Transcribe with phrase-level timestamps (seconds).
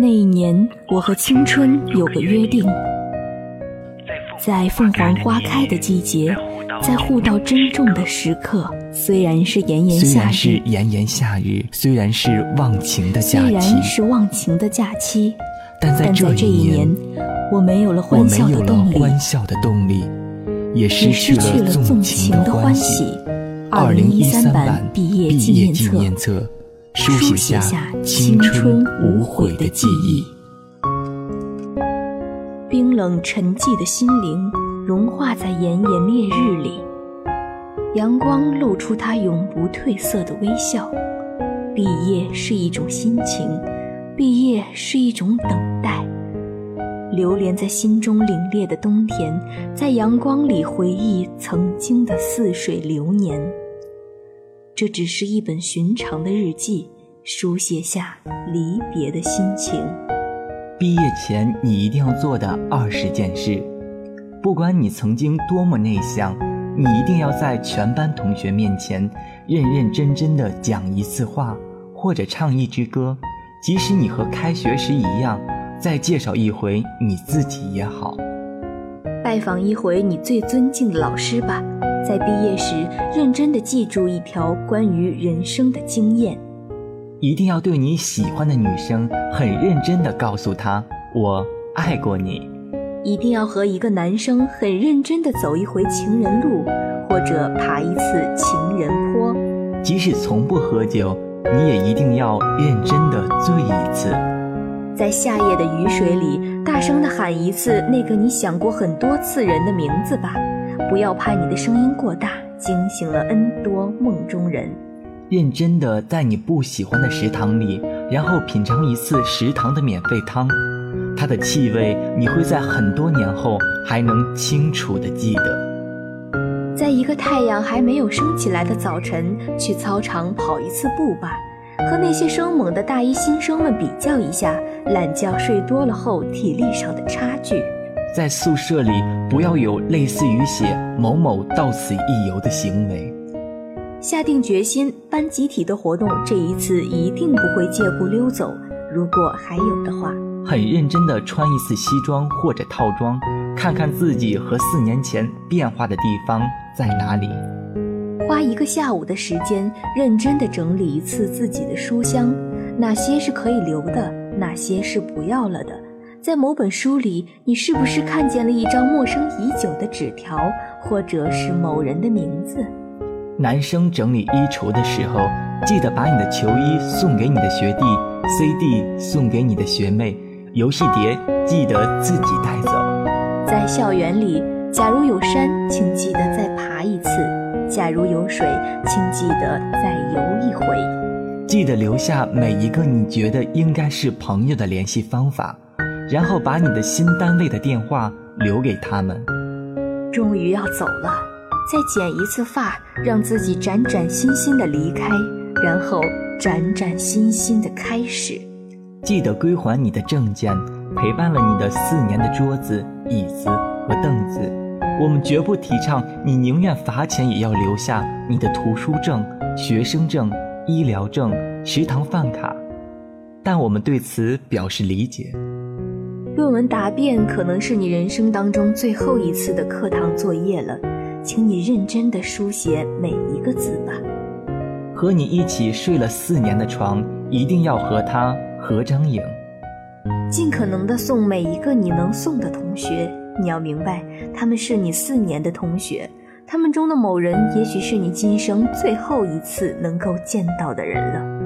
[0.00, 2.64] 那一年，我和青春有个约定，
[4.38, 6.32] 在凤凰花开的季节，
[6.80, 15.34] 在互道珍重的时刻，虽然是炎炎夏日，然是炎炎夏日，虽然是忘情的假虽然期，是忘情的假期，
[15.80, 16.96] 但在这一年年，，
[17.52, 20.04] 我没有了欢笑的动力，欢笑的动力，
[20.76, 23.04] 也失去了纵纵情情的欢欢喜。
[23.68, 26.48] 二零一三版版毕业纪念册，
[26.94, 30.24] 书写下青春无悔的记忆忆。
[32.68, 34.50] 冰冷沉寂的心灵
[34.86, 36.80] 融化在炎炎烈日里，
[37.94, 40.90] 阳光露出它永不褪色的微笑。
[41.74, 43.48] 毕业是一种心情，
[44.16, 45.50] 毕业是一种等
[45.82, 46.04] 待。
[47.12, 49.40] 流连在心中凛冽的冬天，
[49.74, 53.40] 在阳光里回忆曾经的似水流年。
[54.78, 56.88] 这只是一本寻常的日记，
[57.24, 58.16] 书写下
[58.52, 59.84] 离别的心情。
[60.78, 63.60] 毕业前你一定要做的二十件事，
[64.40, 66.32] 不管你曾经多么内向，
[66.76, 69.02] 你一定要在全班同学面前
[69.48, 71.56] 认认真真的讲一次话，
[71.92, 73.18] 或者唱一支歌，
[73.60, 75.40] 即使你和开学时一样，
[75.80, 78.16] 再介绍一回你自己也好。
[79.24, 81.64] 拜访一回你最尊敬的老师吧，
[82.08, 82.74] 在毕业时
[83.14, 86.38] 认真的记住一条关于人生的经验。
[87.20, 90.82] 一定要对你喜欢的女生很认真的告诉她
[91.14, 91.44] 我
[91.74, 92.48] 爱过你。
[93.04, 96.64] 一定要和一个男生很认真的走一回情人路，
[97.10, 99.36] 或者爬一次情人坡。
[99.82, 101.14] 即使从不喝酒，
[101.44, 104.08] 你也一定要认真的醉一次。
[104.96, 110.34] 在夏夜的雨水里，大声的喊一次那个你想过很多次人的名字吧，
[110.88, 114.70] 不要怕你的声音过大，惊醒了 N 多梦中人。
[115.28, 120.48] 认真的在你不喜欢的食堂里，然后品尝一次食堂的免费汤，
[121.14, 125.68] 它的气味你会在很多年后还能清楚的记得。
[126.74, 131.32] 在一个太阳还没有升起来的早晨，去操场跑一次步吧，
[131.90, 137.62] 和那些生猛的大一新生们比较一下懒觉睡多了后体力上的差距。
[138.14, 138.90] 在宿舍里
[139.28, 143.14] 不要有类似于写某某到此一游的行为。
[144.00, 148.52] 下定决心，班集体的活动这一次一定不会借故溜走，
[148.92, 150.12] 如果还有的话。
[150.46, 153.20] 很认真的穿一次西装或者套装，
[153.54, 156.40] 看看自己和四年前变化的地方
[156.76, 157.28] 在哪里。
[158.26, 162.34] 花一个下午的时间，认真的整理一次自己的书箱，
[162.78, 165.87] 哪些是可以留的，哪些是不要了的。
[166.20, 170.36] 在某本书里，你是不是看见了一张陌生已久的纸条，
[170.80, 172.58] 或者是某人的名字？
[173.38, 175.20] 男生整理衣橱的时候，
[175.64, 177.84] 记得把你的球衣送给你的学弟
[178.36, 180.16] ，CD 送给你的学妹，
[180.54, 182.72] 游戏碟记得自己带走。
[183.46, 184.42] 在校园里，
[184.72, 187.10] 假如有山，请记得再爬一次；
[187.70, 188.44] 假如有水，
[188.86, 190.66] 请记得再游一回。
[191.46, 195.56] 记得留下每一个你觉得应该是朋友的联系方法，
[196.10, 199.24] 然后把你的新单位的电话留给他们。
[200.12, 201.12] 终于要走了，
[201.70, 205.10] 再剪一次发，让自己崭崭新新的离开，
[205.62, 206.00] 然后
[206.40, 208.40] 崭崭新新的开始。
[209.04, 210.56] 记得归还你的证件，
[210.96, 213.48] 陪伴了你的四年的桌子、椅子
[213.86, 214.40] 和凳子。
[215.00, 219.24] 我们绝不提倡你宁愿罚钱也要留下你的图书证、
[219.56, 220.28] 学生证、
[220.66, 221.32] 医疗证、
[221.64, 222.56] 食堂饭卡，
[223.44, 225.32] 但我们对此表示理解。
[226.38, 230.78] 论文答辩可能是你人生当中最后一次的课堂作业了，
[231.20, 233.92] 请你认真的书写每一个字吧。
[234.94, 239.20] 和你一起睡了四年的床，一定要和他合张影。
[240.30, 246.08] 尽可能的送每一个你能送的同学，你要明白，他们是你四年的同学，
[246.46, 251.37] 他们中的某人，也许是你今生最后一次能够见到的人了。